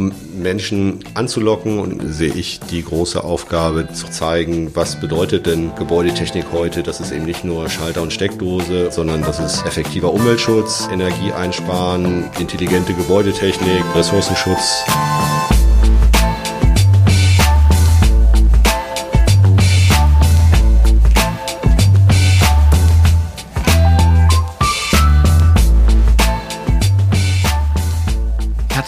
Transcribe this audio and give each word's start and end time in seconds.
um 0.00 0.12
Menschen 0.42 1.00
anzulocken 1.14 1.78
und 1.78 2.12
sehe 2.12 2.32
ich 2.32 2.60
die 2.60 2.82
große 2.82 3.22
Aufgabe 3.22 3.92
zu 3.92 4.08
zeigen, 4.08 4.74
was 4.74 4.98
bedeutet 4.98 5.46
denn 5.46 5.74
Gebäudetechnik 5.76 6.46
heute. 6.52 6.82
Das 6.82 7.00
ist 7.00 7.12
eben 7.12 7.26
nicht 7.26 7.44
nur 7.44 7.68
Schalter 7.68 8.00
und 8.00 8.12
Steckdose, 8.12 8.90
sondern 8.90 9.20
das 9.22 9.38
ist 9.38 9.66
effektiver 9.66 10.12
Umweltschutz, 10.12 10.88
Energie 10.90 11.32
einsparen, 11.32 12.24
intelligente 12.38 12.94
Gebäudetechnik, 12.94 13.84
Ressourcenschutz. 13.94 14.84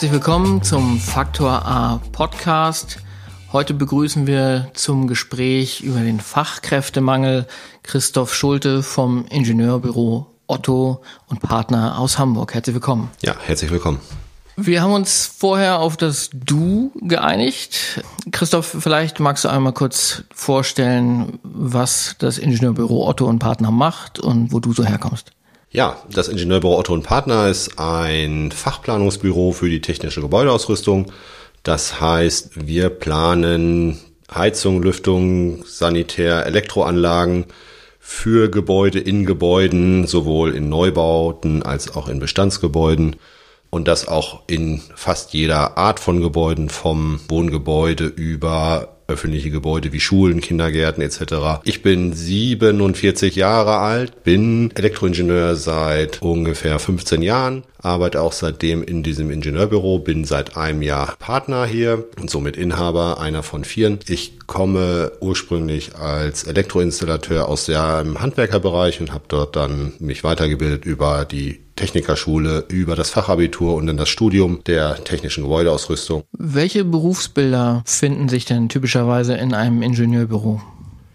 Herzlich 0.02 0.20
willkommen 0.20 0.64
zum 0.64 0.98
Faktor 0.98 1.64
A 1.64 2.00
Podcast. 2.10 2.98
Heute 3.52 3.72
begrüßen 3.72 4.26
wir 4.26 4.68
zum 4.74 5.06
Gespräch 5.06 5.80
über 5.80 6.00
den 6.00 6.18
Fachkräftemangel 6.18 7.46
Christoph 7.84 8.34
Schulte 8.34 8.82
vom 8.82 9.26
Ingenieurbüro 9.26 10.26
Otto 10.48 11.02
und 11.28 11.40
Partner 11.40 12.00
aus 12.00 12.18
Hamburg. 12.18 12.52
Herzlich 12.52 12.74
willkommen. 12.74 13.12
Ja, 13.20 13.36
herzlich 13.46 13.70
willkommen. 13.70 14.00
Wir 14.56 14.82
haben 14.82 14.92
uns 14.92 15.24
vorher 15.38 15.78
auf 15.78 15.96
das 15.96 16.30
Du 16.32 16.90
geeinigt. 17.00 18.02
Christoph, 18.32 18.74
vielleicht 18.80 19.20
magst 19.20 19.44
du 19.44 19.50
einmal 19.50 19.72
kurz 19.72 20.24
vorstellen, 20.34 21.38
was 21.44 22.16
das 22.18 22.38
Ingenieurbüro 22.38 23.06
Otto 23.06 23.26
und 23.26 23.38
Partner 23.38 23.70
macht 23.70 24.18
und 24.18 24.50
wo 24.50 24.58
du 24.58 24.72
so 24.72 24.84
herkommst. 24.84 25.30
Ja, 25.74 25.96
das 26.10 26.28
Ingenieurbüro 26.28 26.78
Otto 26.78 26.92
und 26.92 27.02
Partner 27.02 27.48
ist 27.48 27.78
ein 27.78 28.52
Fachplanungsbüro 28.52 29.52
für 29.52 29.70
die 29.70 29.80
technische 29.80 30.20
Gebäudeausrüstung. 30.20 31.10
Das 31.62 31.98
heißt, 31.98 32.66
wir 32.66 32.90
planen 32.90 33.98
Heizung, 34.34 34.82
Lüftung, 34.82 35.64
Sanitär, 35.64 36.44
Elektroanlagen 36.44 37.46
für 37.98 38.50
Gebäude 38.50 38.98
in 38.98 39.24
Gebäuden, 39.24 40.06
sowohl 40.06 40.54
in 40.54 40.68
Neubauten 40.68 41.62
als 41.62 41.96
auch 41.96 42.06
in 42.06 42.20
Bestandsgebäuden. 42.20 43.16
Und 43.70 43.88
das 43.88 44.06
auch 44.06 44.42
in 44.48 44.82
fast 44.94 45.32
jeder 45.32 45.78
Art 45.78 46.00
von 46.00 46.20
Gebäuden, 46.20 46.68
vom 46.68 47.18
Wohngebäude 47.30 48.04
über 48.04 48.91
öffentliche 49.08 49.50
Gebäude 49.50 49.92
wie 49.92 50.00
Schulen, 50.00 50.40
Kindergärten 50.40 51.02
etc. 51.02 51.62
Ich 51.64 51.82
bin 51.82 52.12
47 52.12 53.36
Jahre 53.36 53.78
alt, 53.78 54.24
bin 54.24 54.70
Elektroingenieur 54.74 55.56
seit 55.56 56.22
ungefähr 56.22 56.78
15 56.78 57.22
Jahren, 57.22 57.64
arbeite 57.78 58.20
auch 58.20 58.32
seitdem 58.32 58.82
in 58.82 59.02
diesem 59.02 59.30
Ingenieurbüro, 59.30 59.98
bin 59.98 60.24
seit 60.24 60.56
einem 60.56 60.82
Jahr 60.82 61.16
Partner 61.18 61.66
hier 61.66 62.04
und 62.20 62.30
somit 62.30 62.56
Inhaber 62.56 63.20
einer 63.20 63.42
von 63.42 63.64
vieren. 63.64 63.98
Ich 64.08 64.38
komme 64.46 65.12
ursprünglich 65.20 65.96
als 65.96 66.44
Elektroinstallateur 66.44 67.48
aus 67.48 67.66
dem 67.66 68.20
Handwerkerbereich 68.20 69.00
und 69.00 69.12
habe 69.12 69.24
dort 69.28 69.56
dann 69.56 69.92
mich 69.98 70.24
weitergebildet 70.24 70.84
über 70.84 71.24
die 71.24 71.60
Technikerschule, 71.76 72.64
über 72.68 72.96
das 72.96 73.10
Fachabitur 73.10 73.74
und 73.74 73.86
dann 73.86 73.96
das 73.96 74.08
Studium 74.08 74.62
der 74.64 75.02
technischen 75.04 75.44
Gebäudeausrüstung. 75.44 76.22
Welche 76.32 76.84
Berufsbilder 76.84 77.82
finden 77.86 78.28
sich 78.28 78.44
denn 78.44 78.68
typischerweise 78.68 79.34
in 79.34 79.54
einem 79.54 79.82
Ingenieurbüro? 79.82 80.60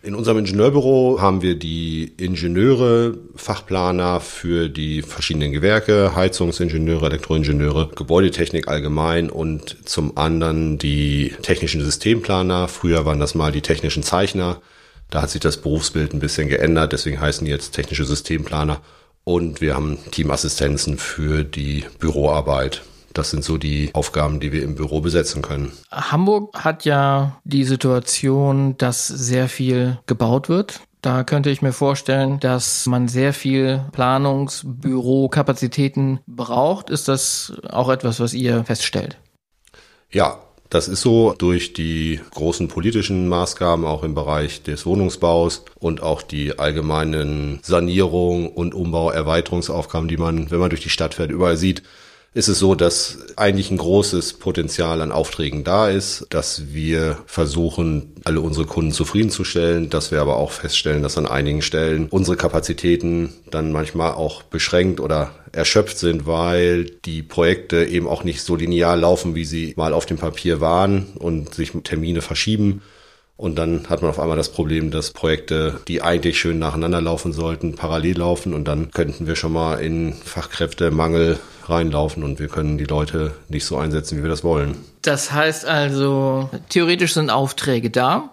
In 0.08 0.16
unserem 0.16 0.38
Ingenieurbüro 0.38 1.18
haben 1.20 1.42
wir 1.42 1.56
die 1.56 2.14
Ingenieure, 2.16 3.18
Fachplaner 3.36 4.22
für 4.22 4.70
die 4.70 5.02
verschiedenen 5.02 5.52
Gewerke, 5.52 6.16
Heizungsingenieure, 6.16 7.08
Elektroingenieure, 7.08 7.90
Gebäudetechnik 7.94 8.70
allgemein 8.70 9.30
und 9.30 9.76
zum 9.84 10.18
anderen 10.18 10.78
die 10.78 11.34
technischen 11.42 11.84
Systemplaner. 11.84 12.70
Früher 12.70 13.06
waren 13.06 13.20
das 13.20 13.36
mal 13.36 13.52
die 13.52 13.62
technischen 13.62 14.02
Zeichner. 14.02 14.62
Da 15.10 15.24
hat 15.24 15.30
sich 15.30 15.42
das 15.42 15.58
Berufsbild 15.58 16.14
ein 16.14 16.20
bisschen 16.20 16.48
geändert, 16.48 16.94
deswegen 16.94 17.20
heißen 17.20 17.44
die 17.44 17.52
jetzt 17.52 17.72
technische 17.72 18.06
Systemplaner. 18.06 18.80
Und 19.28 19.60
wir 19.60 19.76
haben 19.76 19.98
Teamassistenzen 20.12 20.98
für 20.98 21.44
die 21.44 21.84
Büroarbeit. 22.00 22.84
Das 23.12 23.30
sind 23.30 23.44
so 23.44 23.58
die 23.58 23.90
Aufgaben, 23.92 24.40
die 24.40 24.54
wir 24.54 24.64
im 24.64 24.76
Büro 24.76 25.02
besetzen 25.02 25.42
können. 25.42 25.74
Hamburg 25.92 26.64
hat 26.64 26.86
ja 26.86 27.38
die 27.44 27.66
Situation, 27.66 28.78
dass 28.78 29.06
sehr 29.06 29.50
viel 29.50 30.00
gebaut 30.06 30.48
wird. 30.48 30.80
Da 31.02 31.26
könnte 31.26 31.50
ich 31.50 31.62
mir 31.62 31.74
vorstellen, 31.74 32.40
dass 32.40 32.86
man 32.86 33.10
sehr 33.10 33.34
viel 33.34 33.84
Planungsbürokapazitäten 33.92 36.22
braucht. 36.26 36.90
Ist 36.90 37.10
das 37.10 37.52
auch 37.68 37.90
etwas, 37.90 38.22
was 38.22 38.34
ihr 38.34 38.64
feststellt? 38.64 39.18
Ja, 40.10 40.40
das 40.70 40.88
ist 40.88 41.02
so 41.02 41.34
durch 41.38 41.74
die 41.74 42.20
großen 42.34 42.68
politischen 42.68 43.28
Maßgaben 43.30 43.86
auch 43.86 44.04
im 44.04 44.16
Bereich 44.16 44.64
des 44.64 44.86
Wohnungsbaus 44.86 45.64
und 45.80 46.02
auch 46.02 46.22
die 46.22 46.60
allgemeinen 46.60 47.60
Sanierung 47.64 48.50
und 48.50 48.74
Umbau, 48.74 49.10
Erweiterungsaufgaben, 49.10 50.08
die 50.08 50.18
man, 50.18 50.52
wenn 50.52 50.60
man 50.60 50.70
durch 50.70 50.82
die 50.84 50.90
Stadt 50.90 51.14
fährt, 51.14 51.32
überall 51.32 51.58
sieht, 51.58 51.84
ist 52.38 52.50
es 52.50 52.60
so, 52.60 52.76
dass 52.76 53.18
eigentlich 53.36 53.72
ein 53.72 53.78
großes 53.78 54.34
Potenzial 54.34 55.02
an 55.02 55.12
Aufträgen 55.12 55.64
da 55.64 55.90
ist, 55.90 56.28
dass 56.30 56.72
wir 56.72 57.18
versuchen, 57.26 58.14
alle 58.26 58.42
unsere 58.42 58.68
Kunden 58.68 58.92
zufriedenzustellen, 58.92 59.90
dass 59.90 60.12
wir 60.12 60.22
aber 60.22 60.38
auch 60.38 60.52
feststellen, 60.52 61.02
dass 61.02 61.18
an 61.18 61.26
einigen 61.26 61.64
Stellen 61.64 62.06
unsere 62.12 62.38
Kapazitäten 62.38 63.34
dann 63.50 63.72
manchmal 63.72 64.12
auch 64.12 64.44
beschränkt 64.44 65.00
oder 65.00 65.32
erschöpft 65.52 65.98
sind, 65.98 66.28
weil 66.28 66.86
die 67.06 67.24
Projekte 67.24 67.86
eben 67.86 68.08
auch 68.08 68.24
nicht 68.24 68.44
so 68.44 68.56
linear 68.56 68.96
laufen, 68.96 69.34
wie 69.34 69.46
sie 69.46 69.74
mal 69.76 69.94
auf 69.94 70.06
dem 70.06 70.20
Papier 70.20 70.62
waren 70.62 71.08
und 71.18 71.56
sich 71.56 71.72
Termine 71.84 72.22
verschieben. 72.22 72.84
Und 73.36 73.56
dann 73.56 73.90
hat 73.90 74.04
man 74.04 74.12
auf 74.12 74.20
einmal 74.20 74.38
das 74.38 74.50
Problem, 74.50 74.92
dass 74.92 75.12
Projekte, 75.12 75.80
die 75.88 76.04
eigentlich 76.04 76.40
schön 76.40 76.60
nacheinander 76.60 77.02
laufen 77.02 77.34
sollten, 77.34 77.76
parallel 77.76 78.20
laufen 78.20 78.54
und 78.54 78.68
dann 78.68 78.92
könnten 78.92 79.26
wir 79.26 79.36
schon 79.36 79.54
mal 79.54 79.76
in 79.76 80.14
Fachkräftemangel 80.14 81.40
reinlaufen 81.70 82.24
und 82.24 82.40
wir 82.40 82.48
können 82.48 82.78
die 82.78 82.86
Leute 82.86 83.34
nicht 83.50 83.66
so 83.66 83.78
einsetzen, 83.78 84.18
wie 84.18 84.24
wir 84.24 84.30
das 84.30 84.44
wollen. 84.44 84.76
Das 85.02 85.32
heißt 85.32 85.66
also, 85.66 86.50
theoretisch 86.70 87.14
sind 87.14 87.30
Aufträge 87.30 87.90
da. 87.90 88.30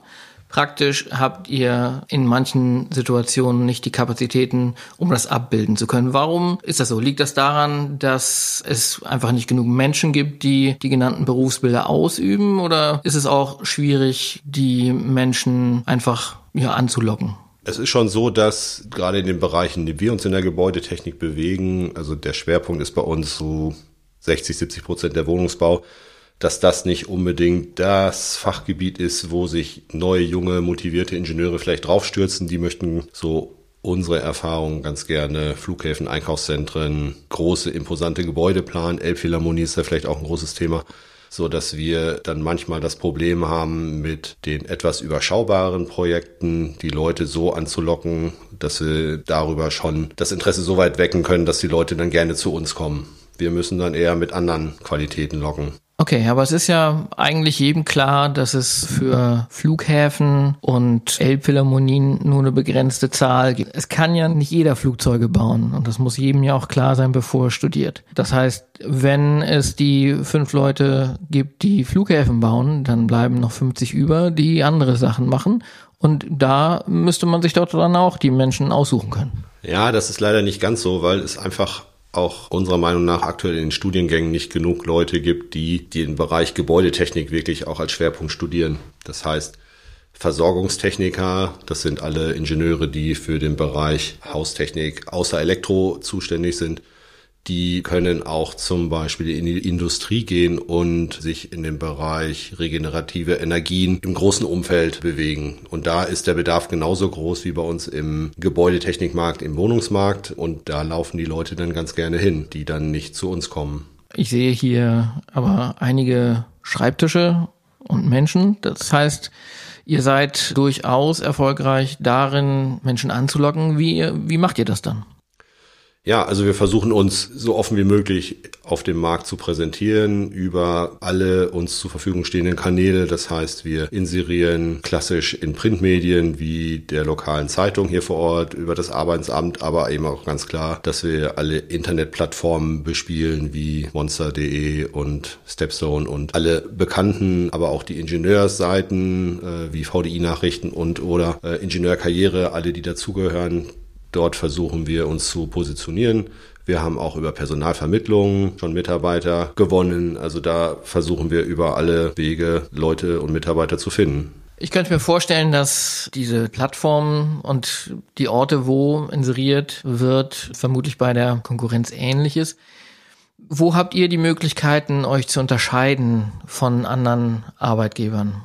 Praktisch 0.55 1.09
habt 1.11 1.49
ihr 1.49 2.03
in 2.07 2.27
manchen 2.27 2.89
Situationen 2.93 3.67
nicht 3.67 3.85
die 3.87 3.91
Kapazitäten, 3.91 4.77
um 4.97 5.11
das 5.11 5.27
abbilden 5.27 5.77
zu 5.77 5.89
können. 5.89 6.13
Warum 6.13 6.59
ist 6.63 6.79
das 6.79 6.91
so? 6.91 7.01
Liegt 7.01 7.19
das 7.19 7.35
daran, 7.35 7.99
dass 7.99 8.63
es 8.65 9.03
einfach 9.03 9.33
nicht 9.33 9.49
genug 9.49 9.67
Menschen 9.67 10.13
gibt, 10.13 10.45
die 10.45 10.77
die 10.81 10.91
genannten 10.91 11.25
Berufsbilder 11.25 11.91
ausüben? 11.91 12.61
Oder 12.61 13.01
ist 13.03 13.17
es 13.17 13.27
auch 13.27 13.67
schwierig, 13.67 14.43
die 14.45 14.93
Menschen 14.93 15.83
einfach 15.87 16.37
ja, 16.53 16.71
anzulocken? 16.75 17.35
Es 17.67 17.79
ist 17.79 17.89
schon 17.89 18.11
so, 18.11 18.29
dass 18.29 18.85
gerade 18.91 19.19
in 19.19 19.27
den 19.27 19.41
Bereichen, 19.41 19.81
in 19.81 19.87
denen 19.87 20.01
wir 20.01 20.13
uns 20.13 20.25
in 20.27 20.33
der 20.33 20.43
Gebäudetechnik 20.43 21.19
bewegen, 21.19 21.93
also 21.95 22.15
der 22.15 22.35
Schwerpunkt 22.35 22.83
ist 22.83 22.93
bei 22.93 23.01
uns 23.01 23.39
so 23.39 23.75
60, 24.21 24.57
70 24.59 24.85
Prozent 24.85 25.17
der 25.17 25.27
Wohnungsbau, 25.27 25.83
dass 26.39 26.61
das 26.61 26.85
nicht 26.85 27.09
unbedingt 27.09 27.79
das 27.79 28.37
Fachgebiet 28.37 28.99
ist, 28.99 29.31
wo 29.31 29.47
sich 29.47 29.83
neue, 29.93 30.23
junge, 30.23 30.61
motivierte 30.61 31.17
Ingenieure 31.17 31.59
vielleicht 31.59 31.87
draufstürzen. 31.87 32.49
Die 32.49 32.59
möchten 32.59 33.05
so 33.13 33.57
unsere 33.81 34.21
Erfahrungen 34.21 34.83
ganz 34.83 35.07
gerne 35.07 35.55
Flughäfen, 35.55 36.07
Einkaufszentren, 36.07 37.15
große, 37.31 37.71
imposante 37.71 38.25
Gebäude 38.25 38.63
planen. 38.63 38.99
Elbphilharmonie 38.99 39.63
ist 39.63 39.79
da 39.79 39.85
vielleicht 39.85 40.07
auch 40.07 40.19
ein 40.19 40.25
großes 40.25 40.55
Thema 40.55 40.85
so 41.35 41.49
dass 41.49 41.77
wir 41.77 42.21
dann 42.23 42.43
manchmal 42.43 42.81
das 42.81 42.95
Problem 42.95 43.49
haben, 43.49 44.01
mit 44.01 44.37
den 44.47 44.67
etwas 44.67 45.01
überschaubaren 45.01 45.89
Projekten 45.89 46.79
die 46.81 46.91
Leute 46.91 47.27
so 47.27 47.53
anzulocken, 47.53 48.33
dass 48.57 48.77
sie 48.77 49.21
darüber 49.27 49.73
schon 49.73 50.11
das 50.15 50.31
Interesse 50.31 50.63
so 50.63 50.77
weit 50.77 50.97
wecken 50.97 51.25
können, 51.25 51.45
dass 51.45 51.59
die 51.59 51.67
Leute 51.67 51.97
dann 51.97 52.11
gerne 52.11 52.37
zu 52.37 52.55
uns 52.55 52.77
kommen. 52.77 53.09
Wir 53.37 53.51
müssen 53.51 53.79
dann 53.79 53.95
eher 53.95 54.15
mit 54.15 54.33
anderen 54.33 54.79
Qualitäten 54.85 55.41
locken. 55.41 55.73
Okay, 55.97 56.27
aber 56.29 56.43
es 56.43 56.51
ist 56.51 56.67
ja 56.67 57.07
eigentlich 57.17 57.61
jedem 57.61 57.85
klar, 57.85 58.29
dass 58.29 58.55
es 58.55 58.85
für 58.85 59.47
Flughäfen 59.49 60.57
und 60.61 61.21
Elbphilharmonien 61.21 62.19
nur 62.25 62.41
eine 62.41 62.51
begrenzte 62.51 63.11
Zahl 63.11 63.55
gibt. 63.55 63.77
Es 63.77 63.89
kann 63.89 64.17
ja 64.17 64.29
nicht 64.29 64.51
jeder 64.51 64.75
Flugzeuge 64.75 65.29
bauen 65.29 65.73
und 65.73 65.87
das 65.87 66.01
muss 66.01 66.17
jedem 66.17 66.43
ja 66.43 66.55
auch 66.55 66.67
klar 66.67 66.97
sein, 66.97 67.13
bevor 67.13 67.47
er 67.47 67.51
studiert. 67.53 68.03
Das 68.13 68.33
heißt, 68.33 68.67
wenn 68.85 69.43
es 69.43 69.77
die 69.77 70.17
fünf 70.25 70.53
Leute 70.53 71.21
gibt, 71.31 71.63
die 71.63 71.85
Flughäfen 71.85 72.41
bauen, 72.41 72.83
dann 72.83 73.07
bleiben 73.07 73.39
noch 73.39 73.53
50 73.53 73.95
über, 73.95 74.33
die 74.33 74.65
andere 74.65 74.97
Sachen 74.97 75.29
machen 75.29 75.63
und 75.99 76.27
da 76.29 76.83
müsste 76.89 77.27
man 77.27 77.41
sich 77.41 77.53
dort 77.53 77.73
dann 77.73 77.95
auch 77.95 78.19
die 78.19 78.33
Menschen 78.33 78.73
aussuchen 78.73 79.11
können. 79.11 79.45
Ja, 79.63 79.93
das 79.93 80.11
ist 80.11 80.21
leider 80.21 80.43
nicht 80.43 80.61
ganz 80.61 80.83
so, 80.83 81.03
weil 81.05 81.21
es 81.21 81.39
einfach 81.39 81.85
auch 82.17 82.51
unserer 82.51 82.79
Meinung 82.79 83.05
nach 83.05 83.23
aktuell 83.23 83.55
in 83.55 83.65
den 83.65 83.71
Studiengängen 83.71 84.31
nicht 84.31 84.53
genug 84.53 84.87
Leute 84.87 85.21
gibt, 85.21 85.55
die 85.55 85.89
den 85.89 86.17
Bereich 86.17 86.55
Gebäudetechnik 86.55 87.31
wirklich 87.31 87.67
auch 87.67 87.81
als 87.81 87.93
Schwerpunkt 87.93 88.33
studieren. 88.33 88.79
Das 89.05 89.25
heißt, 89.25 89.59
Versorgungstechniker, 90.13 91.59
das 91.67 91.83
sind 91.83 92.03
alle 92.03 92.33
Ingenieure, 92.33 92.89
die 92.89 93.15
für 93.15 93.39
den 93.39 93.57
Bereich 93.57 94.17
Haustechnik 94.25 95.13
außer 95.13 95.41
Elektro 95.41 95.99
zuständig 95.99 96.57
sind. 96.57 96.83
Die 97.47 97.83
können 97.83 98.23
auch 98.23 98.55
zum 98.55 98.89
Beispiel 98.89 99.29
in 99.29 99.45
die 99.45 99.69
Industrie 99.69 100.25
gehen 100.25 100.59
und 100.59 101.13
sich 101.13 101.53
in 101.53 101.63
dem 101.63 101.79
Bereich 101.79 102.55
regenerative 102.59 103.35
Energien 103.35 103.99
im 104.03 104.15
großen 104.15 104.47
Umfeld 104.47 105.01
bewegen. 105.01 105.59
Und 105.69 105.87
da 105.87 106.05
ist 106.05 106.27
der 106.27 106.35
Bedarf 106.35 106.69
genauso 106.69 107.11
groß 107.11 107.45
wie 107.45 107.53
bei 107.53 107.61
uns 107.61 107.87
im 107.87 108.31
Gebäudetechnikmarkt, 108.39 109.43
im 109.43 109.57
Wohnungsmarkt. 109.57 110.31
Und 110.31 110.71
da 110.71 110.81
laufen 110.83 111.19
die 111.19 111.27
Leute 111.27 111.55
dann 111.55 111.75
ganz 111.75 111.95
gerne 111.95 112.17
hin, 112.17 112.49
die 112.51 112.65
dann 112.65 112.91
nicht 112.91 113.15
zu 113.15 113.29
uns 113.29 113.51
kommen. 113.51 113.87
Ich 114.15 114.31
sehe 114.31 114.53
hier 114.53 115.23
aber 115.31 115.77
einige 115.81 116.47
Schreibtische 116.63 117.49
und 117.79 118.09
Menschen. 118.09 118.57
Das 118.63 118.91
heißt, 118.91 119.31
ihr 119.85 120.01
seid 120.01 120.57
durchaus 120.57 121.21
erfolgreich 121.21 121.99
darin, 122.01 122.81
Menschen 122.83 123.11
anzulocken. 123.11 123.79
Wie, 123.79 124.09
wie 124.15 124.39
macht 124.39 124.59
ihr 124.59 124.65
das 124.65 124.81
dann? 124.81 125.05
Ja, 126.07 126.27
also 126.27 126.45
wir 126.45 126.53
versuchen 126.53 126.93
uns 126.93 127.31
so 127.35 127.57
offen 127.57 127.79
wie 127.79 127.85
möglich 127.85 128.37
auf 128.63 128.83
dem 128.83 128.99
Markt 128.99 129.27
zu 129.27 129.37
präsentieren 129.39 130.31
über 130.31 130.99
alle 131.01 131.51
uns 131.51 131.79
zur 131.79 131.91
Verfügung 131.91 132.27
stehenden 132.27 132.57
Kanäle. 132.57 133.07
Das 133.07 133.31
heißt, 133.31 133.65
wir 133.65 133.91
inserieren 133.91 134.81
klassisch 134.83 135.33
in 135.33 135.55
Printmedien 135.55 136.39
wie 136.39 136.81
der 136.81 137.07
lokalen 137.07 137.49
Zeitung 137.49 137.89
hier 137.89 138.03
vor 138.03 138.17
Ort, 138.17 138.53
über 138.53 138.75
das 138.75 138.91
Arbeitsamt, 138.91 139.63
aber 139.63 139.91
eben 139.91 140.05
auch 140.05 140.27
ganz 140.27 140.47
klar, 140.47 140.79
dass 140.83 141.05
wir 141.05 141.39
alle 141.39 141.57
Internetplattformen 141.57 142.85
bespielen 142.85 143.55
wie 143.55 143.89
monster.de 143.95 144.85
und 144.85 145.39
Stepstone 145.47 146.07
und 146.07 146.35
alle 146.35 146.61
bekannten, 146.61 147.49
aber 147.51 147.71
auch 147.71 147.83
die 147.83 147.99
Ingenieursseiten 147.99 149.43
äh, 149.43 149.73
wie 149.73 149.85
VDI-Nachrichten 149.85 150.69
und 150.69 151.03
oder 151.03 151.39
äh, 151.43 151.63
Ingenieurkarriere, 151.63 152.53
alle 152.53 152.75
die 152.75 152.83
dazugehören 152.83 153.69
Dort 154.15 154.37
versuchen 154.37 154.87
wir 154.87 155.09
uns 155.09 155.29
zu 155.29 155.49
positionieren. 155.49 156.31
Wir 156.67 156.81
haben 156.81 156.99
auch 156.99 157.17
über 157.17 157.33
Personalvermittlung 157.33 158.53
schon 158.59 158.73
Mitarbeiter 158.73 159.53
gewonnen. 159.57 160.17
Also 160.17 160.39
da 160.39 160.77
versuchen 160.85 161.31
wir 161.33 161.43
über 161.43 161.77
alle 161.77 162.17
Wege 162.17 162.69
Leute 162.71 163.21
und 163.21 163.33
Mitarbeiter 163.33 163.77
zu 163.77 163.91
finden. 163.91 164.33
Ich 164.57 164.71
könnte 164.71 164.93
mir 164.93 165.01
vorstellen, 165.01 165.51
dass 165.51 166.09
diese 166.15 166.49
Plattformen 166.49 167.41
und 167.41 167.97
die 168.19 168.29
Orte, 168.29 168.67
wo 168.67 169.09
inseriert 169.11 169.81
wird, 169.83 170.53
vermutlich 170.55 170.97
bei 170.97 171.13
der 171.13 171.41
Konkurrenz 171.43 171.91
ähnlich 171.91 172.37
ist. 172.37 172.57
Wo 173.37 173.75
habt 173.75 173.95
ihr 173.95 174.09
die 174.09 174.17
Möglichkeiten, 174.17 175.05
euch 175.05 175.27
zu 175.27 175.41
unterscheiden 175.41 176.33
von 176.47 176.87
anderen 176.87 177.43
Arbeitgebern? 177.59 178.45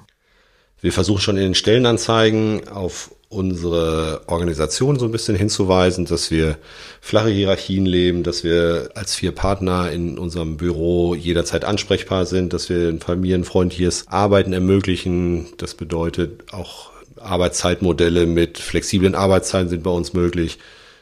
Wir 0.82 0.92
versuchen 0.92 1.22
schon 1.22 1.38
in 1.38 1.44
den 1.44 1.56
Stellenanzeigen 1.56 2.68
auf 2.70 3.12
unsere 3.30 4.24
Organisation 4.26 4.98
so 4.98 5.06
ein 5.06 5.12
bisschen 5.12 5.36
hinzuweisen, 5.36 6.06
dass 6.06 6.32
wir 6.32 6.58
flache 7.00 7.30
Hierarchien 7.30 7.86
leben, 7.86 8.24
dass 8.24 8.44
wir 8.44 8.90
als 8.96 9.14
vier 9.16 9.32
Partner 9.32 9.92
in 9.92 10.18
unserem 10.18 10.58
Büro 10.58 11.14
jederzeit 11.14 11.64
ansprechbar 11.64 12.26
sind, 12.26 12.54
dass 12.54 12.70
wir 12.70 12.90
ein 12.90 13.00
familienfreundliches 13.00 14.08
Arbeiten 14.08 14.52
ermöglichen. 14.52 15.48
Das 15.58 15.76
bedeutet 15.76 16.52
auch 16.52 16.90
Arbeitszeitmodelle 17.18 18.26
mit 18.26 18.58
flexiblen 18.58 19.14
Arbeitszeiten 19.14 19.70
sind 19.70 19.84
bei 19.84 19.92
uns 19.92 20.14
möglich. 20.14 20.58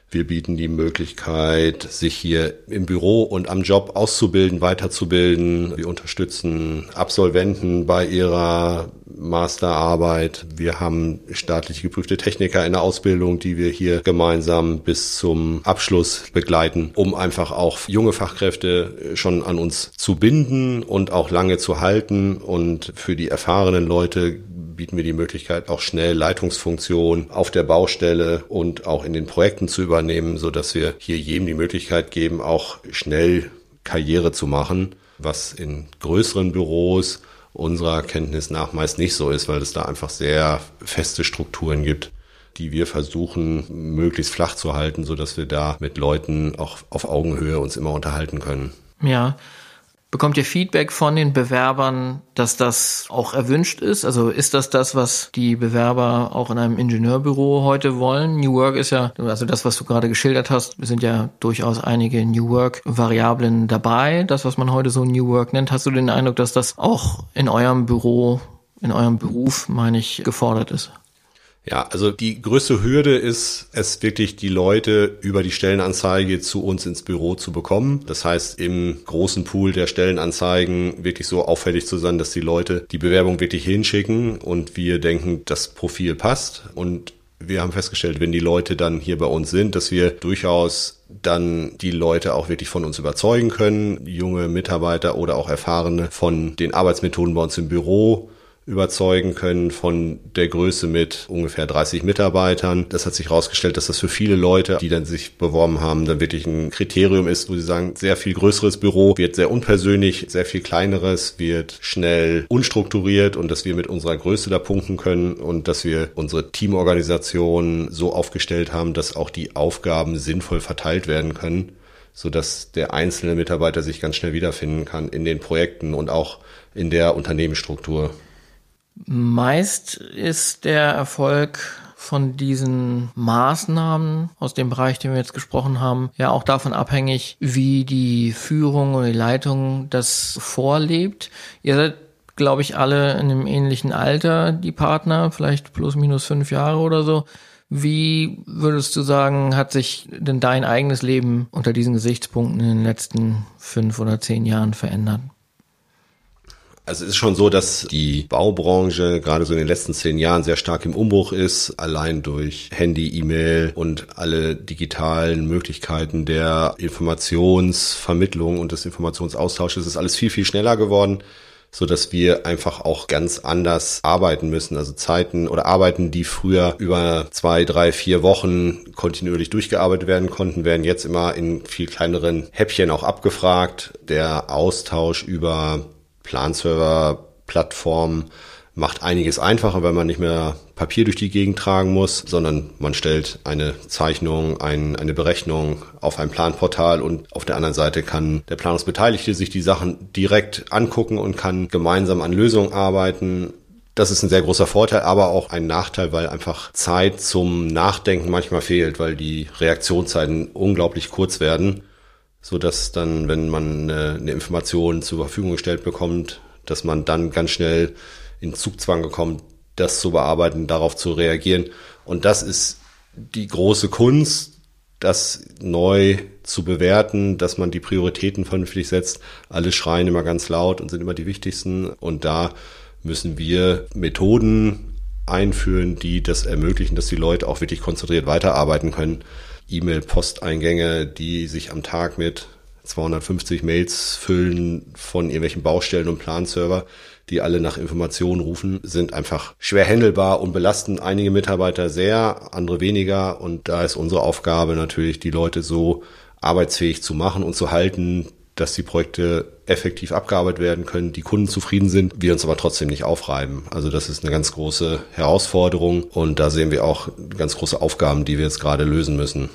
Wir 0.10 0.26
bieten 0.26 0.56
die 0.56 0.70
Möglichkeit, 0.70 1.84
sich 1.84 2.16
hier 2.16 2.54
im 2.68 2.86
Büro 2.86 3.24
und 3.24 3.50
am 3.50 3.64
Job 3.64 3.92
auszubilden, 3.96 4.62
weiterzubilden. 4.62 5.76
Wir 5.76 5.88
unterstützen 5.88 6.86
Absolventen 6.94 7.86
bei 7.86 8.06
ihrer 8.06 8.90
Masterarbeit. 9.06 10.46
Wir 10.56 10.80
haben 10.80 11.20
staatlich 11.32 11.82
geprüfte 11.82 12.16
Techniker 12.16 12.66
in 12.66 12.72
der 12.72 12.84
Ausbildung, 12.84 13.40
die 13.40 13.58
wir 13.58 13.70
hier 13.70 14.00
gemeinsam 14.00 14.80
bis 14.80 15.18
zum 15.18 15.60
Abschluss 15.66 16.24
begleiten, 16.32 16.92
um 16.96 17.14
einfach 17.14 17.52
auch 17.52 17.78
junge 17.88 18.14
Fachkräfte 18.14 19.12
schon 19.16 19.44
an 19.44 19.60
uns 19.60 19.92
zu 19.98 20.16
binden 20.16 20.84
und 20.84 21.12
auch 21.12 21.32
lange 21.32 21.58
zu 21.58 21.82
halten. 21.82 22.38
Und 22.38 22.94
für 22.96 23.18
die 23.18 23.28
erfahrenen 23.28 23.86
Leute 23.86 24.40
bieten 24.78 24.96
wir 24.96 25.04
die 25.04 25.14
Möglichkeit, 25.14 25.68
auch 25.68 25.82
schnell 25.82 26.16
Leitungsfunktionen 26.16 27.32
auf 27.32 27.52
der 27.52 27.64
Baustelle 27.64 28.46
und 28.48 28.88
auch 28.88 29.04
in 29.04 29.12
den 29.12 29.26
Projekten 29.26 29.68
zu 29.68 29.82
übernehmen, 29.82 30.38
so 30.38 30.50
dass 30.52 30.74
wir 30.76 30.96
hier 31.00 31.18
jedem 31.18 31.48
die 31.48 31.54
Möglichkeit 31.54 32.12
geben, 32.12 32.40
auch 32.40 32.78
schnell 32.92 33.52
Karriere 33.84 34.32
zu 34.32 34.48
machen, 34.48 34.96
was 35.18 35.52
in 35.52 35.88
größeren 36.00 36.54
Büros 36.54 37.22
unserer 37.52 38.04
Kenntnis 38.04 38.50
nach 38.50 38.72
meist 38.72 39.00
nicht 39.00 39.16
so 39.16 39.32
ist, 39.32 39.50
weil 39.50 39.62
es 39.62 39.74
da 39.74 39.82
einfach 39.82 40.10
sehr 40.10 40.62
feste 40.86 41.24
Strukturen 41.24 41.84
gibt 41.84 42.12
die 42.58 42.72
wir 42.72 42.88
versuchen, 42.88 43.66
möglichst 43.70 44.34
flach 44.34 44.56
zu 44.56 44.74
halten, 44.74 45.04
so 45.04 45.16
dass 45.16 45.38
wir 45.38 45.46
da 45.46 45.78
mit 45.80 45.98
Leuten 45.98 46.56
auch 46.58 46.80
auf 46.90 47.06
Augenhöhe 47.06 47.60
uns 47.60 47.78
immer 47.78 47.92
unterhalten 47.92 48.40
können. 48.40 48.74
Ja, 49.02 49.38
Bekommt 50.10 50.38
ihr 50.38 50.46
Feedback 50.46 50.94
von 50.94 51.18
den 51.18 51.34
Bewerbern, 51.34 52.22
dass 52.34 52.56
das 52.56 53.08
auch 53.10 53.34
erwünscht 53.34 53.82
ist? 53.82 54.06
Also 54.06 54.30
ist 54.30 54.54
das 54.54 54.70
das, 54.70 54.96
was 54.96 55.32
die 55.36 55.58
Bewerber 55.58 56.32
auch 56.34 56.50
in 56.50 56.58
einem 56.58 56.78
Ingenieurbüro 56.78 57.64
heute 57.64 58.00
wollen? 58.00 58.38
New 58.38 58.54
Work 58.54 58.78
ist 58.78 58.92
ja, 58.92 59.12
also 59.18 59.46
das, 59.46 59.66
was 59.66 59.76
du 59.76 59.84
gerade 59.84 60.08
geschildert 60.08 60.50
hast, 60.50 60.78
sind 60.80 61.04
ja 61.04 61.30
durchaus 61.42 61.84
einige 61.84 62.26
New 62.26 62.48
Work-Variablen 62.48 63.68
dabei. 63.68 64.24
Das, 64.24 64.46
was 64.46 64.58
man 64.58 64.72
heute 64.72 64.92
so 64.92 65.04
New 65.04 65.28
Work 65.28 65.52
nennt. 65.52 65.74
Hast 65.74 65.86
du 65.86 65.92
den 65.92 66.10
Eindruck, 66.10 66.38
dass 66.38 66.54
das 66.54 66.78
auch 66.78 67.26
in 67.34 67.50
eurem 67.50 67.86
Büro, 67.86 68.40
in 68.80 68.94
eurem 68.94 69.18
Beruf, 69.18 69.68
meine 69.68 69.98
ich, 69.98 70.22
gefordert 70.24 70.72
ist? 70.72 70.94
Ja, 71.70 71.86
also 71.88 72.12
die 72.12 72.42
größte 72.42 72.82
Hürde 72.82 73.18
ist 73.18 73.68
es 73.74 74.02
wirklich, 74.02 74.38
die 74.38 74.48
Leute 74.48 75.18
über 75.20 75.44
die 75.44 75.52
Stellenanzeige 75.52 76.40
zu 76.40 76.64
uns 76.64 76.86
ins 76.86 77.02
Büro 77.02 77.36
zu 77.36 77.52
bekommen. 77.52 78.06
Das 78.08 78.24
heißt, 78.24 78.58
im 78.60 79.00
großen 79.06 79.44
Pool 79.44 79.74
der 79.74 79.88
Stellenanzeigen 79.88 81.04
wirklich 81.04 81.28
so 81.28 81.44
auffällig 81.44 81.86
zu 81.86 81.98
sein, 81.98 82.18
dass 82.18 82.32
die 82.32 82.40
Leute 82.40 82.88
die 82.90 82.98
Bewerbung 82.98 83.42
wirklich 83.42 83.66
hinschicken 83.66 84.38
und 84.38 84.78
wir 84.78 85.00
denken, 85.00 85.42
das 85.44 85.68
Profil 85.68 86.16
passt. 86.16 86.64
Und 86.74 87.14
wir 87.40 87.62
haben 87.62 87.74
festgestellt, 87.74 88.22
wenn 88.22 88.32
die 88.32 88.40
Leute 88.40 88.78
dann 88.78 89.02
hier 89.02 89.18
bei 89.18 89.26
uns 89.26 89.52
sind, 89.52 89.76
dass 89.76 89.92
wir 89.92 90.12
durchaus 90.12 91.04
dann 91.22 91.78
die 91.80 91.92
Leute 91.92 92.34
auch 92.34 92.48
wirklich 92.48 92.70
von 92.70 92.86
uns 92.86 92.98
überzeugen 92.98 93.50
können, 93.50 94.08
junge 94.08 94.48
Mitarbeiter 94.48 95.18
oder 95.18 95.36
auch 95.36 95.50
Erfahrene 95.50 96.08
von 96.12 96.56
den 96.56 96.74
Arbeitsmethoden 96.74 97.34
bei 97.34 97.44
uns 97.44 97.58
im 97.58 97.68
Büro 97.68 98.30
überzeugen 98.68 99.34
können 99.34 99.72
von 99.72 100.20
der 100.36 100.50
Größe 100.50 100.88
mit 100.88 101.26
ungefähr 101.30 101.66
30 101.66 102.04
Mitarbeitern. 102.04 102.86
Das 102.90 103.06
hat 103.06 103.16
sich 103.16 103.30
herausgestellt, 103.30 103.78
dass 103.78 103.88
das 103.88 103.98
für 103.98 104.10
viele 104.10 104.36
Leute, 104.36 104.78
die 104.82 104.90
dann 104.90 105.06
sich 105.06 105.38
beworben 105.38 105.80
haben, 105.80 106.06
dann 106.06 106.20
wirklich 106.20 106.46
ein 106.46 106.70
Kriterium 106.70 107.30
ist, 107.30 107.50
wo 107.50 107.56
sie 107.56 107.62
sagen, 107.62 107.94
sehr 107.96 108.18
viel 108.18 108.34
größeres 108.34 108.78
Büro 108.78 109.18
wird 109.18 109.36
sehr 109.36 109.50
unpersönlich, 109.50 110.26
sehr 110.28 110.46
viel 110.46 110.60
kleineres 110.60 111.36
wird 111.38 111.80
schnell 111.80 112.46
unstrukturiert 112.50 113.38
und 113.38 113.50
dass 113.50 113.64
wir 113.64 113.74
mit 113.74 113.88
unserer 113.88 114.18
Größe 114.18 114.50
da 114.50 114.60
punkten 114.60 114.98
können 114.98 115.36
und 115.36 115.70
dass 115.70 115.86
wir 115.86 116.10
unsere 116.16 116.52
Teamorganisation 116.52 117.88
so 117.90 118.12
aufgestellt 118.12 118.74
haben, 118.74 118.94
dass 118.94 119.16
auch 119.16 119.30
die 119.30 119.56
Aufgaben 119.56 120.18
sinnvoll 120.18 120.60
verteilt 120.60 121.08
werden 121.08 121.34
können 121.34 121.72
so 122.14 122.32
dass 122.32 122.72
der 122.72 122.96
einzelne 122.96 123.36
Mitarbeiter 123.36 123.84
sich 123.84 124.02
ganz 124.02 124.16
schnell 124.16 124.34
wiederfinden 124.34 124.86
kann 124.86 125.08
in 125.08 125.24
den 125.24 125.40
Projekten 125.40 125.94
und 125.94 126.10
auch 126.10 126.40
in 126.74 126.90
der 126.90 127.16
Unternehmensstruktur. 127.16 128.10
Meist 129.06 129.96
ist 129.96 130.66
der 130.66 130.84
Erfolg 130.84 131.60
von 131.96 132.38
diesen 132.38 133.10
Maßnahmen 133.16 134.30
aus 134.40 134.54
dem 134.54 134.70
Bereich, 134.70 135.00
den 135.00 135.12
wir 135.12 135.18
jetzt 135.18 135.34
gesprochen 135.34 135.80
haben, 135.82 136.10
ja 136.16 136.30
auch 136.30 136.44
davon 136.44 136.72
abhängig, 136.72 137.38
wie 137.40 137.86
die 137.86 138.32
Führung 138.32 138.96
oder 138.96 139.08
die 139.08 139.18
Leitung 139.18 139.90
das 139.90 140.38
vorlebt. 140.40 141.32
Ihr 141.64 141.76
seid, 141.76 141.96
glaube 142.36 142.62
ich, 142.62 142.78
alle 142.78 143.14
in 143.14 143.32
einem 143.32 143.48
ähnlichen 143.48 143.92
Alter, 143.92 144.52
die 144.52 144.72
Partner, 144.72 145.32
vielleicht 145.32 145.74
plus 145.74 145.96
minus 145.96 146.24
fünf 146.26 146.52
Jahre 146.52 146.78
oder 146.78 147.04
so. 147.04 147.26
Wie 147.70 148.42
würdest 148.46 148.96
du 148.96 149.02
sagen, 149.02 149.58
hat 149.58 149.74
sich 149.74 150.08
denn 150.12 150.40
dein 150.40 150.64
eigenes 150.64 151.02
Leben 151.02 151.48
unter 151.52 151.74
diesen 151.74 151.94
Gesichtspunkten 151.94 152.62
in 152.62 152.68
den 152.68 152.84
letzten 152.84 153.46
fünf 153.58 154.00
oder 154.00 154.22
zehn 154.22 154.46
Jahren 154.46 154.74
verändert? 154.74 155.20
Also 156.88 157.04
es 157.04 157.10
ist 157.10 157.18
schon 157.18 157.36
so, 157.36 157.50
dass 157.50 157.86
die 157.92 158.24
Baubranche 158.30 159.20
gerade 159.20 159.44
so 159.44 159.52
in 159.52 159.60
den 159.60 159.68
letzten 159.68 159.94
zehn 159.94 160.18
Jahren 160.18 160.44
sehr 160.44 160.56
stark 160.56 160.86
im 160.86 160.96
Umbruch 160.96 161.34
ist, 161.34 161.74
allein 161.78 162.22
durch 162.22 162.70
Handy, 162.74 163.10
E-Mail 163.10 163.74
und 163.76 164.08
alle 164.16 164.56
digitalen 164.56 165.50
Möglichkeiten 165.50 166.24
der 166.24 166.76
Informationsvermittlung 166.78 168.58
und 168.60 168.72
des 168.72 168.86
Informationsaustausches 168.86 169.86
ist 169.86 169.98
alles 169.98 170.16
viel, 170.16 170.30
viel 170.30 170.46
schneller 170.46 170.78
geworden 170.78 171.24
so 171.70 171.86
dass 171.86 172.14
wir 172.14 172.46
einfach 172.46 172.82
auch 172.82 173.08
ganz 173.08 173.40
anders 173.40 174.00
arbeiten 174.02 174.50
müssen. 174.50 174.78
Also 174.78 174.94
Zeiten 174.94 175.50
oder 175.50 175.66
Arbeiten, 175.66 176.12
die 176.12 176.24
früher 176.24 176.76
über 176.80 177.28
zwei, 177.30 177.66
drei, 177.66 177.92
vier 177.92 178.24
Wochen 178.24 178.94
kontinuierlich 178.96 179.50
durchgearbeitet 179.50 180.08
werden 180.08 180.30
konnten, 180.30 180.64
werden 180.64 180.86
jetzt 180.86 181.06
immer 181.06 181.36
in 181.36 181.66
viel 181.66 181.88
kleineren 181.88 182.48
Häppchen 182.52 182.90
auch 182.90 183.04
abgefragt. 183.04 183.94
Der 184.08 184.50
Austausch 184.50 185.24
über 185.24 185.86
Planserver, 186.28 187.24
Plattformen 187.46 188.26
macht 188.76 189.02
einiges 189.02 189.40
einfacher, 189.40 189.82
weil 189.82 189.94
man 189.94 190.06
nicht 190.06 190.20
mehr 190.20 190.56
Papier 190.76 191.06
durch 191.06 191.16
die 191.16 191.32
Gegend 191.32 191.58
tragen 191.58 191.94
muss, 191.94 192.24
sondern 192.28 192.70
man 192.78 192.94
stellt 192.94 193.40
eine 193.44 193.74
Zeichnung, 193.88 194.62
ein, 194.62 194.96
eine 194.96 195.16
Berechnung 195.16 195.82
auf 196.00 196.20
ein 196.20 196.30
Planportal 196.30 197.02
und 197.02 197.34
auf 197.34 197.44
der 197.44 197.56
anderen 197.56 197.74
Seite 197.74 198.04
kann 198.04 198.44
der 198.50 198.58
Planungsbeteiligte 198.58 199.34
sich 199.34 199.50
die 199.50 199.64
Sachen 199.64 200.12
direkt 200.14 200.66
angucken 200.72 201.18
und 201.18 201.38
kann 201.38 201.70
gemeinsam 201.70 202.22
an 202.22 202.34
Lösungen 202.34 202.72
arbeiten. 202.72 203.54
Das 203.96 204.12
ist 204.12 204.22
ein 204.22 204.30
sehr 204.30 204.44
großer 204.44 204.68
Vorteil, 204.68 205.02
aber 205.02 205.30
auch 205.30 205.50
ein 205.50 205.66
Nachteil, 205.66 206.12
weil 206.12 206.28
einfach 206.28 206.72
Zeit 206.74 207.20
zum 207.20 207.66
Nachdenken 207.66 208.30
manchmal 208.30 208.62
fehlt, 208.62 209.00
weil 209.00 209.16
die 209.16 209.48
Reaktionszeiten 209.60 210.50
unglaublich 210.54 211.10
kurz 211.10 211.40
werden, 211.40 211.82
so 212.48 212.58
dass 212.58 212.94
dann, 212.94 213.28
wenn 213.28 213.50
man 213.50 213.90
eine, 213.90 214.14
eine 214.14 214.32
Information 214.32 215.02
zur 215.02 215.26
Verfügung 215.26 215.52
gestellt 215.52 215.84
bekommt, 215.84 216.40
dass 216.66 216.86
man 216.86 217.04
dann 217.04 217.30
ganz 217.30 217.50
schnell 217.50 217.94
in 218.40 218.54
Zugzwang 218.54 219.04
gekommen, 219.04 219.42
das 219.76 220.00
zu 220.00 220.12
bearbeiten, 220.12 220.66
darauf 220.66 220.96
zu 220.96 221.12
reagieren. 221.12 221.66
Und 222.06 222.24
das 222.24 222.44
ist 222.44 222.80
die 223.18 223.48
große 223.48 223.90
Kunst, 223.90 224.62
das 225.02 225.44
neu 225.60 226.20
zu 226.44 226.64
bewerten, 226.64 227.38
dass 227.38 227.58
man 227.58 227.70
die 227.70 227.82
Prioritäten 227.82 228.46
vernünftig 228.46 228.88
setzt. 228.88 229.20
Alle 229.50 229.74
schreien 229.74 230.08
immer 230.08 230.24
ganz 230.24 230.48
laut 230.48 230.80
und 230.80 230.90
sind 230.90 231.02
immer 231.02 231.14
die 231.14 231.26
wichtigsten. 231.26 231.90
Und 231.90 232.24
da 232.24 232.54
müssen 233.04 233.38
wir 233.38 233.88
Methoden 233.94 234.96
einführen, 235.26 235.98
die 235.98 236.24
das 236.24 236.46
ermöglichen, 236.46 236.96
dass 236.96 237.08
die 237.08 237.18
Leute 237.18 237.46
auch 237.46 237.60
wirklich 237.60 237.82
konzentriert 237.82 238.26
weiterarbeiten 238.26 238.92
können. 238.92 239.26
E-Mail-Posteingänge, 239.70 241.06
die 241.06 241.48
sich 241.48 241.72
am 241.72 241.84
Tag 241.84 242.18
mit 242.18 242.48
250 242.84 243.64
Mails 243.64 244.16
füllen 244.16 244.94
von 244.96 245.26
irgendwelchen 245.26 245.62
Baustellen 245.62 246.08
und 246.08 246.20
Planserver, 246.20 246.86
die 247.30 247.42
alle 247.42 247.60
nach 247.60 247.78
Informationen 247.78 248.42
rufen, 248.42 248.80
sind 248.84 249.14
einfach 249.14 249.54
schwer 249.60 249.86
handelbar 249.86 250.40
und 250.40 250.54
belasten 250.54 251.00
einige 251.00 251.32
Mitarbeiter 251.32 251.90
sehr, 251.90 252.54
andere 252.54 252.80
weniger. 252.80 253.42
Und 253.42 253.68
da 253.68 253.84
ist 253.84 253.98
unsere 253.98 254.22
Aufgabe 254.22 254.76
natürlich, 254.76 255.20
die 255.20 255.32
Leute 255.32 255.62
so 255.62 256.04
arbeitsfähig 256.40 257.04
zu 257.04 257.14
machen 257.14 257.44
und 257.44 257.56
zu 257.56 257.72
halten, 257.72 258.30
dass 258.60 258.74
die 258.74 258.84
Projekte 258.84 259.46
effektiv 259.66 260.12
abgearbeitet 260.12 260.60
werden 260.60 260.86
können, 260.86 261.14
die 261.14 261.22
Kunden 261.22 261.48
zufrieden 261.48 261.90
sind, 261.90 262.16
wir 262.18 262.34
uns 262.34 262.44
aber 262.44 262.58
trotzdem 262.58 262.90
nicht 262.90 263.04
aufreiben. 263.04 263.64
Also 263.72 263.90
das 263.90 264.10
ist 264.10 264.24
eine 264.24 264.32
ganz 264.32 264.52
große 264.52 265.00
Herausforderung 265.12 266.04
und 266.04 266.40
da 266.40 266.50
sehen 266.50 266.72
wir 266.72 266.84
auch 266.84 267.10
ganz 267.38 267.58
große 267.58 267.82
Aufgaben, 267.82 268.26
die 268.26 268.38
wir 268.38 268.46
jetzt 268.46 268.60
gerade 268.60 268.84
lösen 268.84 269.16
müssen. 269.16 269.50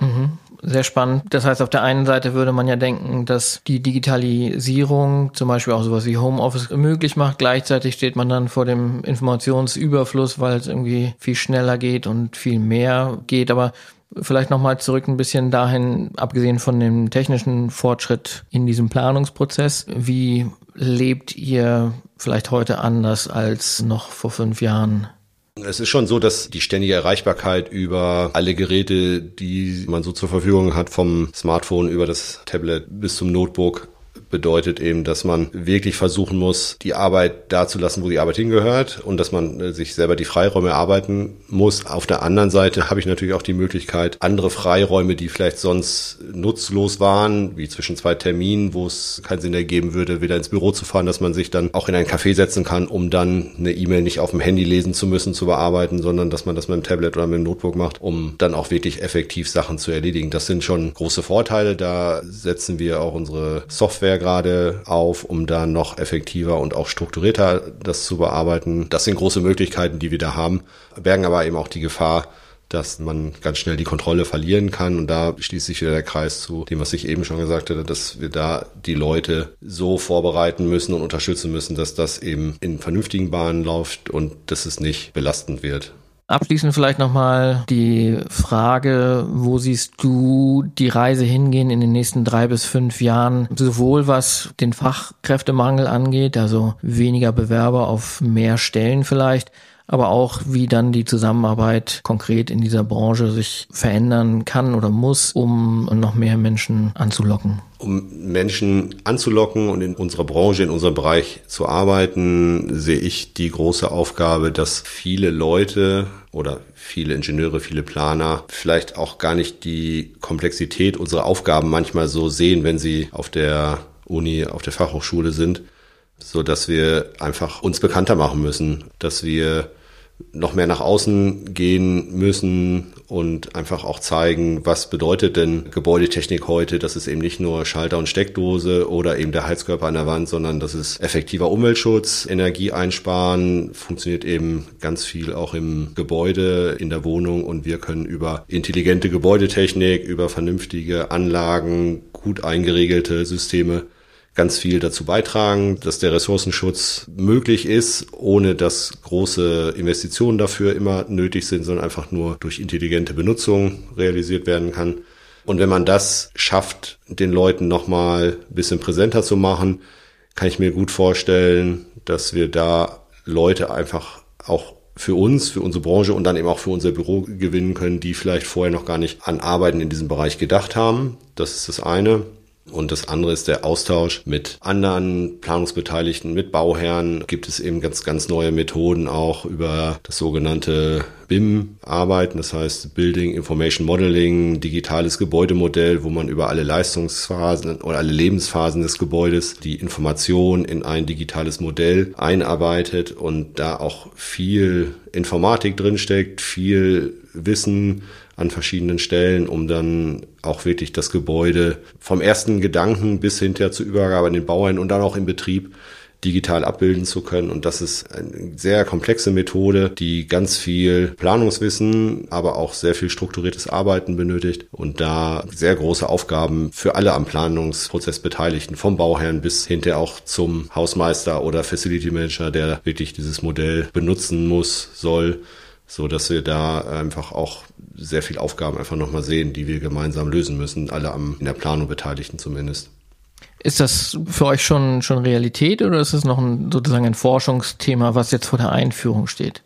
Mhm 0.00 0.38
sehr 0.62 0.84
spannend. 0.84 1.24
Das 1.30 1.44
heißt, 1.44 1.60
auf 1.60 1.70
der 1.70 1.82
einen 1.82 2.06
Seite 2.06 2.34
würde 2.34 2.52
man 2.52 2.68
ja 2.68 2.76
denken, 2.76 3.26
dass 3.26 3.62
die 3.66 3.82
Digitalisierung 3.82 5.34
zum 5.34 5.48
Beispiel 5.48 5.74
auch 5.74 5.82
sowas 5.82 6.06
wie 6.06 6.16
Homeoffice 6.16 6.70
möglich 6.70 7.16
macht. 7.16 7.38
Gleichzeitig 7.38 7.94
steht 7.94 8.14
man 8.14 8.28
dann 8.28 8.48
vor 8.48 8.64
dem 8.64 9.02
Informationsüberfluss, 9.02 10.38
weil 10.38 10.56
es 10.58 10.68
irgendwie 10.68 11.14
viel 11.18 11.34
schneller 11.34 11.78
geht 11.78 12.06
und 12.06 12.36
viel 12.36 12.60
mehr 12.60 13.18
geht. 13.26 13.50
Aber 13.50 13.72
vielleicht 14.20 14.50
nochmal 14.50 14.78
zurück 14.78 15.08
ein 15.08 15.16
bisschen 15.16 15.50
dahin, 15.50 16.10
abgesehen 16.16 16.58
von 16.58 16.78
dem 16.78 17.10
technischen 17.10 17.70
Fortschritt 17.70 18.44
in 18.50 18.66
diesem 18.66 18.88
Planungsprozess. 18.88 19.86
Wie 19.88 20.46
lebt 20.74 21.36
ihr 21.36 21.92
vielleicht 22.16 22.50
heute 22.50 22.78
anders 22.78 23.28
als 23.28 23.82
noch 23.82 24.08
vor 24.08 24.30
fünf 24.30 24.60
Jahren? 24.60 25.08
Es 25.62 25.80
ist 25.80 25.90
schon 25.90 26.06
so, 26.06 26.18
dass 26.18 26.48
die 26.48 26.62
ständige 26.62 26.94
Erreichbarkeit 26.94 27.70
über 27.70 28.30
alle 28.32 28.54
Geräte, 28.54 29.20
die 29.20 29.84
man 29.86 30.02
so 30.02 30.12
zur 30.12 30.30
Verfügung 30.30 30.74
hat, 30.74 30.88
vom 30.88 31.28
Smartphone 31.34 31.88
über 31.88 32.06
das 32.06 32.40
Tablet 32.46 32.86
bis 32.88 33.16
zum 33.16 33.30
Notebook, 33.30 33.88
bedeutet 34.32 34.80
eben, 34.80 35.04
dass 35.04 35.22
man 35.22 35.48
wirklich 35.52 35.94
versuchen 35.94 36.36
muss, 36.36 36.76
die 36.82 36.94
Arbeit 36.94 37.52
da 37.52 37.68
zu 37.68 37.78
lassen, 37.78 38.02
wo 38.02 38.08
die 38.08 38.18
Arbeit 38.18 38.36
hingehört 38.36 39.00
und 39.04 39.18
dass 39.18 39.30
man 39.30 39.60
äh, 39.60 39.72
sich 39.72 39.94
selber 39.94 40.16
die 40.16 40.24
Freiräume 40.24 40.70
erarbeiten 40.70 41.36
muss. 41.46 41.86
Auf 41.86 42.08
der 42.08 42.22
anderen 42.22 42.50
Seite 42.50 42.90
habe 42.90 42.98
ich 42.98 43.06
natürlich 43.06 43.34
auch 43.34 43.42
die 43.42 43.52
Möglichkeit, 43.52 44.16
andere 44.18 44.50
Freiräume, 44.50 45.14
die 45.14 45.28
vielleicht 45.28 45.58
sonst 45.58 46.18
nutzlos 46.32 46.98
waren, 46.98 47.56
wie 47.56 47.68
zwischen 47.68 47.96
zwei 47.96 48.14
Terminen, 48.14 48.74
wo 48.74 48.86
es 48.86 49.22
keinen 49.24 49.40
Sinn 49.40 49.54
ergeben 49.54 49.94
würde, 49.94 50.20
wieder 50.20 50.36
ins 50.36 50.48
Büro 50.48 50.72
zu 50.72 50.84
fahren, 50.84 51.06
dass 51.06 51.20
man 51.20 51.34
sich 51.34 51.50
dann 51.50 51.72
auch 51.74 51.88
in 51.88 51.94
ein 51.94 52.06
Café 52.06 52.34
setzen 52.34 52.64
kann, 52.64 52.88
um 52.88 53.10
dann 53.10 53.52
eine 53.58 53.72
E-Mail 53.72 54.02
nicht 54.02 54.18
auf 54.18 54.30
dem 54.30 54.40
Handy 54.40 54.64
lesen 54.64 54.94
zu 54.94 55.06
müssen, 55.06 55.34
zu 55.34 55.46
bearbeiten, 55.46 56.00
sondern 56.00 56.30
dass 56.30 56.46
man 56.46 56.56
das 56.56 56.68
mit 56.68 56.76
dem 56.76 56.82
Tablet 56.82 57.16
oder 57.16 57.26
mit 57.26 57.36
dem 57.36 57.44
Notebook 57.44 57.76
macht, 57.76 58.00
um 58.00 58.34
dann 58.38 58.54
auch 58.54 58.70
wirklich 58.70 59.02
effektiv 59.02 59.48
Sachen 59.50 59.76
zu 59.76 59.92
erledigen. 59.92 60.30
Das 60.30 60.46
sind 60.46 60.64
schon 60.64 60.94
große 60.94 61.22
Vorteile. 61.22 61.76
Da 61.76 62.22
setzen 62.24 62.78
wir 62.78 63.02
auch 63.02 63.12
unsere 63.12 63.64
Software 63.68 64.18
gerade 64.22 64.80
auf, 64.86 65.24
um 65.24 65.46
da 65.46 65.66
noch 65.66 65.98
effektiver 65.98 66.58
und 66.58 66.74
auch 66.74 66.88
strukturierter 66.88 67.60
das 67.82 68.04
zu 68.04 68.16
bearbeiten. 68.16 68.88
Das 68.88 69.04
sind 69.04 69.16
große 69.16 69.40
Möglichkeiten, 69.40 69.98
die 69.98 70.10
wir 70.10 70.18
da 70.18 70.34
haben, 70.34 70.62
bergen 71.00 71.26
aber 71.26 71.44
eben 71.44 71.56
auch 71.56 71.68
die 71.68 71.80
Gefahr, 71.80 72.28
dass 72.72 72.98
man 72.98 73.34
ganz 73.42 73.58
schnell 73.58 73.76
die 73.76 73.84
Kontrolle 73.84 74.24
verlieren 74.24 74.70
kann. 74.70 74.96
Und 74.96 75.06
da 75.08 75.34
schließt 75.38 75.66
sich 75.66 75.80
wieder 75.80 75.90
der 75.90 76.02
Kreis 76.02 76.40
zu 76.40 76.64
dem, 76.64 76.80
was 76.80 76.92
ich 76.92 77.06
eben 77.06 77.24
schon 77.24 77.38
gesagt 77.38 77.68
hatte, 77.68 77.84
dass 77.84 78.20
wir 78.20 78.30
da 78.30 78.66
die 78.86 78.94
Leute 78.94 79.54
so 79.60 79.98
vorbereiten 79.98 80.68
müssen 80.68 80.94
und 80.94 81.02
unterstützen 81.02 81.52
müssen, 81.52 81.76
dass 81.76 81.94
das 81.94 82.18
eben 82.18 82.56
in 82.60 82.78
vernünftigen 82.78 83.30
Bahnen 83.30 83.62
läuft 83.64 84.08
und 84.08 84.32
dass 84.46 84.64
es 84.64 84.80
nicht 84.80 85.12
belastend 85.12 85.62
wird. 85.62 85.92
Abschließend 86.32 86.72
vielleicht 86.72 86.98
nochmal 86.98 87.62
die 87.68 88.16
Frage, 88.30 89.26
wo 89.30 89.58
siehst 89.58 90.02
du 90.02 90.64
die 90.78 90.88
Reise 90.88 91.26
hingehen 91.26 91.68
in 91.68 91.78
den 91.78 91.92
nächsten 91.92 92.24
drei 92.24 92.46
bis 92.46 92.64
fünf 92.64 93.02
Jahren, 93.02 93.48
sowohl 93.54 94.06
was 94.06 94.48
den 94.58 94.72
Fachkräftemangel 94.72 95.86
angeht, 95.86 96.38
also 96.38 96.72
weniger 96.80 97.32
Bewerber 97.32 97.86
auf 97.86 98.22
mehr 98.22 98.56
Stellen 98.56 99.04
vielleicht, 99.04 99.52
aber 99.86 100.08
auch 100.08 100.40
wie 100.46 100.66
dann 100.66 100.90
die 100.90 101.04
Zusammenarbeit 101.04 102.00
konkret 102.02 102.50
in 102.50 102.62
dieser 102.62 102.82
Branche 102.82 103.30
sich 103.30 103.68
verändern 103.70 104.46
kann 104.46 104.74
oder 104.74 104.88
muss, 104.88 105.32
um 105.32 105.84
noch 105.92 106.14
mehr 106.14 106.38
Menschen 106.38 106.92
anzulocken. 106.94 107.60
Um 107.76 108.08
Menschen 108.32 108.94
anzulocken 109.04 109.68
und 109.68 109.82
in 109.82 109.94
unserer 109.96 110.24
Branche, 110.24 110.62
in 110.62 110.70
unserem 110.70 110.94
Bereich 110.94 111.40
zu 111.46 111.68
arbeiten, 111.68 112.70
sehe 112.72 113.00
ich 113.00 113.34
die 113.34 113.50
große 113.50 113.90
Aufgabe, 113.90 114.50
dass 114.50 114.80
viele 114.80 115.28
Leute 115.28 116.06
oder 116.32 116.60
viele 116.74 117.14
Ingenieure, 117.14 117.60
viele 117.60 117.82
Planer 117.82 118.44
vielleicht 118.48 118.96
auch 118.96 119.18
gar 119.18 119.34
nicht 119.34 119.64
die 119.64 120.14
Komplexität 120.20 120.96
unserer 120.96 121.26
Aufgaben 121.26 121.68
manchmal 121.70 122.08
so 122.08 122.28
sehen, 122.28 122.64
wenn 122.64 122.78
sie 122.78 123.08
auf 123.12 123.28
der 123.28 123.86
Uni, 124.06 124.46
auf 124.46 124.62
der 124.62 124.72
Fachhochschule 124.72 125.32
sind, 125.32 125.62
so 126.18 126.42
dass 126.42 126.68
wir 126.68 127.12
einfach 127.20 127.62
uns 127.62 127.80
bekannter 127.80 128.16
machen 128.16 128.40
müssen, 128.42 128.84
dass 128.98 129.22
wir 129.22 129.70
noch 130.32 130.54
mehr 130.54 130.66
nach 130.66 130.80
außen 130.80 131.54
gehen 131.54 132.14
müssen 132.14 132.92
und 133.08 133.54
einfach 133.54 133.84
auch 133.84 133.98
zeigen, 133.98 134.64
was 134.64 134.88
bedeutet 134.88 135.36
denn 135.36 135.70
Gebäudetechnik 135.70 136.48
heute. 136.48 136.78
Das 136.78 136.96
ist 136.96 137.08
eben 137.08 137.20
nicht 137.20 137.40
nur 137.40 137.66
Schalter 137.66 137.98
und 137.98 138.08
Steckdose 138.08 138.88
oder 138.90 139.18
eben 139.18 139.32
der 139.32 139.46
Heizkörper 139.46 139.86
an 139.86 139.94
der 139.94 140.06
Wand, 140.06 140.28
sondern 140.28 140.60
das 140.60 140.74
ist 140.74 140.98
effektiver 141.02 141.50
Umweltschutz, 141.50 142.26
Energie 142.28 142.72
einsparen, 142.72 143.74
funktioniert 143.74 144.24
eben 144.24 144.66
ganz 144.80 145.04
viel 145.04 145.34
auch 145.34 145.52
im 145.52 145.92
Gebäude, 145.94 146.76
in 146.78 146.88
der 146.88 147.04
Wohnung 147.04 147.44
und 147.44 147.66
wir 147.66 147.78
können 147.78 148.06
über 148.06 148.44
intelligente 148.48 149.10
Gebäudetechnik, 149.10 150.04
über 150.04 150.28
vernünftige 150.30 151.10
Anlagen, 151.10 152.02
gut 152.12 152.44
eingeregelte 152.44 153.26
Systeme 153.26 153.84
ganz 154.34 154.58
viel 154.58 154.80
dazu 154.80 155.04
beitragen, 155.04 155.78
dass 155.80 155.98
der 155.98 156.12
Ressourcenschutz 156.12 157.06
möglich 157.14 157.66
ist, 157.66 158.06
ohne 158.12 158.54
dass 158.54 158.92
große 159.02 159.74
Investitionen 159.76 160.38
dafür 160.38 160.74
immer 160.74 161.04
nötig 161.08 161.46
sind, 161.46 161.64
sondern 161.64 161.84
einfach 161.84 162.10
nur 162.10 162.36
durch 162.40 162.58
intelligente 162.58 163.12
Benutzung 163.14 163.84
realisiert 163.96 164.46
werden 164.46 164.72
kann. 164.72 165.02
Und 165.44 165.58
wenn 165.58 165.68
man 165.68 165.84
das 165.84 166.30
schafft, 166.34 166.98
den 167.08 167.32
Leuten 167.32 167.68
nochmal 167.68 168.38
ein 168.48 168.54
bisschen 168.54 168.78
präsenter 168.78 169.22
zu 169.22 169.36
machen, 169.36 169.80
kann 170.34 170.48
ich 170.48 170.58
mir 170.58 170.70
gut 170.70 170.90
vorstellen, 170.90 171.84
dass 172.04 172.32
wir 172.32 172.48
da 172.48 173.02
Leute 173.24 173.70
einfach 173.70 174.22
auch 174.44 174.74
für 174.96 175.14
uns, 175.14 175.50
für 175.50 175.60
unsere 175.60 175.82
Branche 175.82 176.14
und 176.14 176.24
dann 176.24 176.36
eben 176.36 176.48
auch 176.48 176.58
für 176.58 176.70
unser 176.70 176.92
Büro 176.92 177.22
gewinnen 177.22 177.74
können, 177.74 178.00
die 178.00 178.14
vielleicht 178.14 178.46
vorher 178.46 178.72
noch 178.72 178.84
gar 178.84 178.98
nicht 178.98 179.26
an 179.26 179.40
Arbeiten 179.40 179.80
in 179.80 179.88
diesem 179.88 180.08
Bereich 180.08 180.38
gedacht 180.38 180.76
haben. 180.76 181.16
Das 181.34 181.54
ist 181.54 181.68
das 181.68 181.80
eine. 181.80 182.24
Und 182.72 182.90
das 182.90 183.08
andere 183.08 183.32
ist 183.32 183.48
der 183.48 183.64
Austausch 183.64 184.22
mit 184.24 184.58
anderen 184.60 185.40
Planungsbeteiligten, 185.40 186.32
mit 186.32 186.50
Bauherren. 186.50 187.24
Gibt 187.26 187.48
es 187.48 187.60
eben 187.60 187.80
ganz, 187.80 188.02
ganz 188.02 188.28
neue 188.28 188.50
Methoden 188.50 189.08
auch 189.08 189.44
über 189.44 190.00
das 190.02 190.18
sogenannte 190.18 191.04
BIM 191.32 191.76
arbeiten, 191.80 192.36
das 192.36 192.52
heißt 192.52 192.94
Building 192.94 193.32
Information 193.32 193.86
Modeling, 193.86 194.60
digitales 194.60 195.16
Gebäudemodell, 195.16 196.02
wo 196.02 196.10
man 196.10 196.28
über 196.28 196.50
alle 196.50 196.62
Leistungsphasen 196.62 197.80
oder 197.80 197.96
alle 197.98 198.12
Lebensphasen 198.12 198.82
des 198.82 198.98
Gebäudes 198.98 199.54
die 199.54 199.76
Information 199.76 200.66
in 200.66 200.82
ein 200.82 201.06
digitales 201.06 201.58
Modell 201.58 202.12
einarbeitet 202.18 203.12
und 203.12 203.58
da 203.58 203.76
auch 203.76 204.08
viel 204.14 204.94
Informatik 205.12 205.78
drinsteckt, 205.78 206.42
viel 206.42 207.14
Wissen, 207.32 208.02
an 208.36 208.50
verschiedenen 208.50 208.98
Stellen, 208.98 209.48
um 209.48 209.68
dann 209.68 210.26
auch 210.42 210.64
wirklich 210.64 210.92
das 210.92 211.10
Gebäude 211.10 211.78
vom 211.98 212.20
ersten 212.20 212.60
Gedanken 212.60 213.20
bis 213.20 213.38
hinter 213.38 213.72
zur 213.72 213.86
Übergabe 213.86 214.26
an 214.26 214.32
den 214.32 214.46
Bauern 214.46 214.78
und 214.78 214.88
dann 214.88 215.02
auch 215.02 215.16
im 215.16 215.26
Betrieb 215.26 215.74
digital 216.24 216.64
abbilden 216.64 217.04
zu 217.04 217.22
können. 217.22 217.50
Und 217.50 217.64
das 217.64 217.82
ist 217.82 218.12
eine 218.14 218.52
sehr 218.56 218.84
komplexe 218.84 219.30
Methode, 219.30 219.90
die 219.90 220.26
ganz 220.26 220.56
viel 220.56 221.08
Planungswissen, 221.08 222.28
aber 222.30 222.56
auch 222.56 222.74
sehr 222.74 222.94
viel 222.94 223.10
strukturiertes 223.10 223.68
Arbeiten 223.68 224.16
benötigt 224.16 224.66
und 224.70 225.00
da 225.00 225.44
sehr 225.54 225.74
große 225.74 226.08
Aufgaben 226.08 226.70
für 226.72 226.94
alle 226.94 227.12
am 227.12 227.24
Planungsprozess 227.24 228.20
Beteiligten, 228.20 228.76
vom 228.76 228.96
Bauherrn 228.96 229.40
bis 229.40 229.66
hinterher 229.66 229.98
auch 229.98 230.20
zum 230.20 230.70
Hausmeister 230.74 231.42
oder 231.42 231.64
Facility 231.64 232.10
Manager, 232.10 232.50
der 232.50 232.80
wirklich 232.84 233.12
dieses 233.12 233.42
Modell 233.42 233.88
benutzen 233.92 234.46
muss, 234.46 234.90
soll, 234.94 235.40
so 235.94 236.08
dass 236.08 236.30
wir 236.30 236.40
da 236.40 236.80
einfach 236.80 237.32
auch 237.32 237.64
sehr 237.94 238.22
viel 238.22 238.38
Aufgaben 238.38 238.78
einfach 238.78 238.96
nochmal 238.96 239.22
sehen, 239.22 239.52
die 239.52 239.66
wir 239.66 239.78
gemeinsam 239.78 240.28
lösen 240.28 240.56
müssen, 240.56 240.88
alle 240.88 241.12
am, 241.12 241.36
in 241.38 241.44
der 241.44 241.52
Planung 241.52 241.86
Beteiligten 241.86 242.38
zumindest. 242.38 242.88
Ist 243.62 243.78
das 243.78 244.16
für 244.26 244.46
euch 244.46 244.64
schon, 244.64 245.02
schon 245.02 245.18
Realität 245.18 245.82
oder 245.82 246.00
ist 246.00 246.14
es 246.14 246.24
noch 246.24 246.38
ein, 246.38 246.72
sozusagen 246.72 247.04
ein 247.04 247.12
Forschungsthema, 247.12 248.14
was 248.14 248.30
jetzt 248.30 248.46
vor 248.46 248.58
der 248.58 248.72
Einführung 248.72 249.26
steht? 249.26 249.64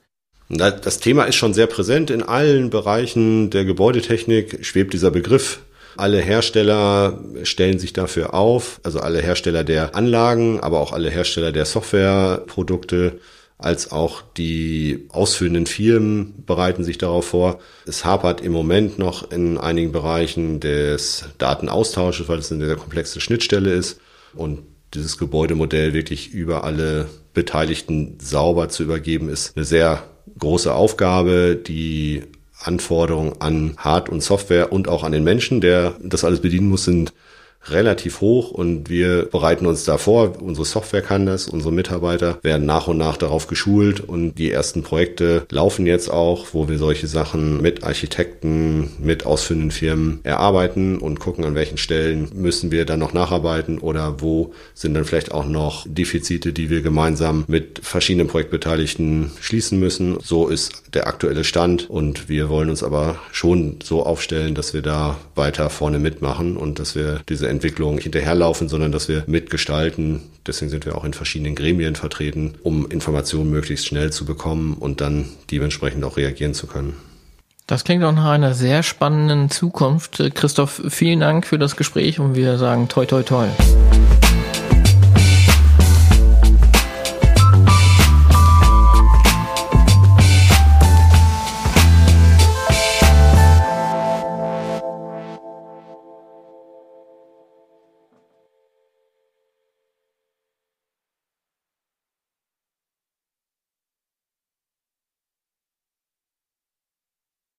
Das 0.48 0.98
Thema 0.98 1.24
ist 1.24 1.36
schon 1.36 1.54
sehr 1.54 1.68
präsent 1.68 2.10
in 2.10 2.24
allen 2.24 2.70
Bereichen 2.70 3.50
der 3.50 3.64
Gebäudetechnik, 3.64 4.66
schwebt 4.66 4.94
dieser 4.94 5.12
Begriff. 5.12 5.60
Alle 5.96 6.20
Hersteller 6.20 7.20
stellen 7.44 7.78
sich 7.78 7.92
dafür 7.92 8.34
auf, 8.34 8.80
also 8.82 8.98
alle 8.98 9.22
Hersteller 9.22 9.62
der 9.62 9.94
Anlagen, 9.94 10.58
aber 10.58 10.80
auch 10.80 10.92
alle 10.92 11.08
Hersteller 11.08 11.52
der 11.52 11.66
Softwareprodukte 11.66 13.20
als 13.58 13.90
auch 13.90 14.22
die 14.36 15.06
ausführenden 15.10 15.66
Firmen 15.66 16.44
bereiten 16.44 16.84
sich 16.84 16.98
darauf 16.98 17.26
vor. 17.26 17.58
Es 17.86 18.04
hapert 18.04 18.42
im 18.42 18.52
Moment 18.52 18.98
noch 18.98 19.30
in 19.30 19.56
einigen 19.56 19.92
Bereichen 19.92 20.60
des 20.60 21.24
Datenaustausches, 21.38 22.28
weil 22.28 22.38
es 22.38 22.52
eine 22.52 22.66
sehr 22.66 22.76
komplexe 22.76 23.20
Schnittstelle 23.20 23.72
ist 23.72 23.98
und 24.34 24.60
dieses 24.92 25.18
Gebäudemodell 25.18 25.94
wirklich 25.94 26.32
über 26.32 26.64
alle 26.64 27.08
Beteiligten 27.34 28.18
sauber 28.20 28.68
zu 28.68 28.82
übergeben, 28.82 29.28
ist 29.28 29.56
eine 29.56 29.64
sehr 29.64 30.04
große 30.38 30.74
Aufgabe, 30.74 31.56
die 31.56 32.22
Anforderungen 32.60 33.34
an 33.40 33.74
Hard- 33.76 34.08
und 34.08 34.22
Software 34.22 34.72
und 34.72 34.88
auch 34.88 35.04
an 35.04 35.12
den 35.12 35.24
Menschen, 35.24 35.60
der 35.60 35.96
das 36.02 36.24
alles 36.24 36.40
bedienen 36.40 36.68
muss, 36.68 36.84
sind 36.84 37.12
relativ 37.70 38.20
hoch 38.20 38.50
und 38.50 38.88
wir 38.88 39.24
bereiten 39.26 39.66
uns 39.66 39.84
da. 39.84 39.96
Unsere 40.06 40.64
Software 40.64 41.02
kann 41.02 41.26
das, 41.26 41.48
unsere 41.48 41.72
Mitarbeiter 41.72 42.38
werden 42.42 42.66
nach 42.66 42.86
und 42.86 42.98
nach 42.98 43.16
darauf 43.16 43.46
geschult 43.46 44.00
und 44.00 44.34
die 44.34 44.52
ersten 44.52 44.82
Projekte 44.82 45.46
laufen 45.50 45.86
jetzt 45.86 46.10
auch, 46.10 46.48
wo 46.52 46.68
wir 46.68 46.78
solche 46.78 47.06
Sachen 47.06 47.60
mit 47.62 47.82
Architekten, 47.82 48.90
mit 49.00 49.26
ausführenden 49.26 49.70
Firmen 49.70 50.20
erarbeiten 50.22 50.98
und 50.98 51.18
gucken, 51.18 51.44
an 51.44 51.54
welchen 51.54 51.78
Stellen 51.78 52.28
müssen 52.34 52.70
wir 52.70 52.84
dann 52.84 53.00
noch 53.00 53.14
nacharbeiten 53.14 53.78
oder 53.78 54.20
wo 54.20 54.52
sind 54.74 54.94
dann 54.94 55.04
vielleicht 55.04 55.32
auch 55.32 55.46
noch 55.46 55.86
Defizite, 55.88 56.52
die 56.52 56.70
wir 56.70 56.82
gemeinsam 56.82 57.44
mit 57.48 57.80
verschiedenen 57.82 58.28
Projektbeteiligten 58.28 59.30
schließen 59.40 59.80
müssen. 59.80 60.18
So 60.22 60.48
ist 60.48 60.82
der 60.94 61.06
aktuelle 61.06 61.42
Stand 61.42 61.88
und 61.88 62.28
wir 62.28 62.48
wollen 62.48 62.70
uns 62.70 62.82
aber 62.82 63.16
schon 63.32 63.78
so 63.82 64.04
aufstellen, 64.04 64.54
dass 64.54 64.74
wir 64.74 64.82
da 64.82 65.16
weiter 65.34 65.70
vorne 65.70 65.98
mitmachen 65.98 66.56
und 66.56 66.78
dass 66.78 66.94
wir 66.94 67.20
diese 67.28 67.48
Entwicklung 67.56 67.98
hinterherlaufen, 67.98 68.68
sondern 68.68 68.92
dass 68.92 69.08
wir 69.08 69.24
mitgestalten. 69.26 70.20
Deswegen 70.46 70.70
sind 70.70 70.86
wir 70.86 70.96
auch 70.96 71.04
in 71.04 71.14
verschiedenen 71.14 71.54
Gremien 71.54 71.96
vertreten, 71.96 72.54
um 72.62 72.88
Informationen 72.88 73.50
möglichst 73.50 73.86
schnell 73.86 74.12
zu 74.12 74.24
bekommen 74.24 74.74
und 74.74 75.00
dann 75.00 75.26
dementsprechend 75.50 76.04
auch 76.04 76.16
reagieren 76.16 76.54
zu 76.54 76.66
können. 76.66 76.94
Das 77.66 77.82
klingt 77.82 78.04
auch 78.04 78.12
nach 78.12 78.30
einer 78.30 78.54
sehr 78.54 78.84
spannenden 78.84 79.50
Zukunft. 79.50 80.22
Christoph, 80.34 80.82
vielen 80.88 81.20
Dank 81.20 81.46
für 81.46 81.58
das 81.58 81.74
Gespräch 81.74 82.20
und 82.20 82.36
wir 82.36 82.58
sagen 82.58 82.88
toi 82.88 83.06
toi 83.06 83.24
toi. 83.24 83.48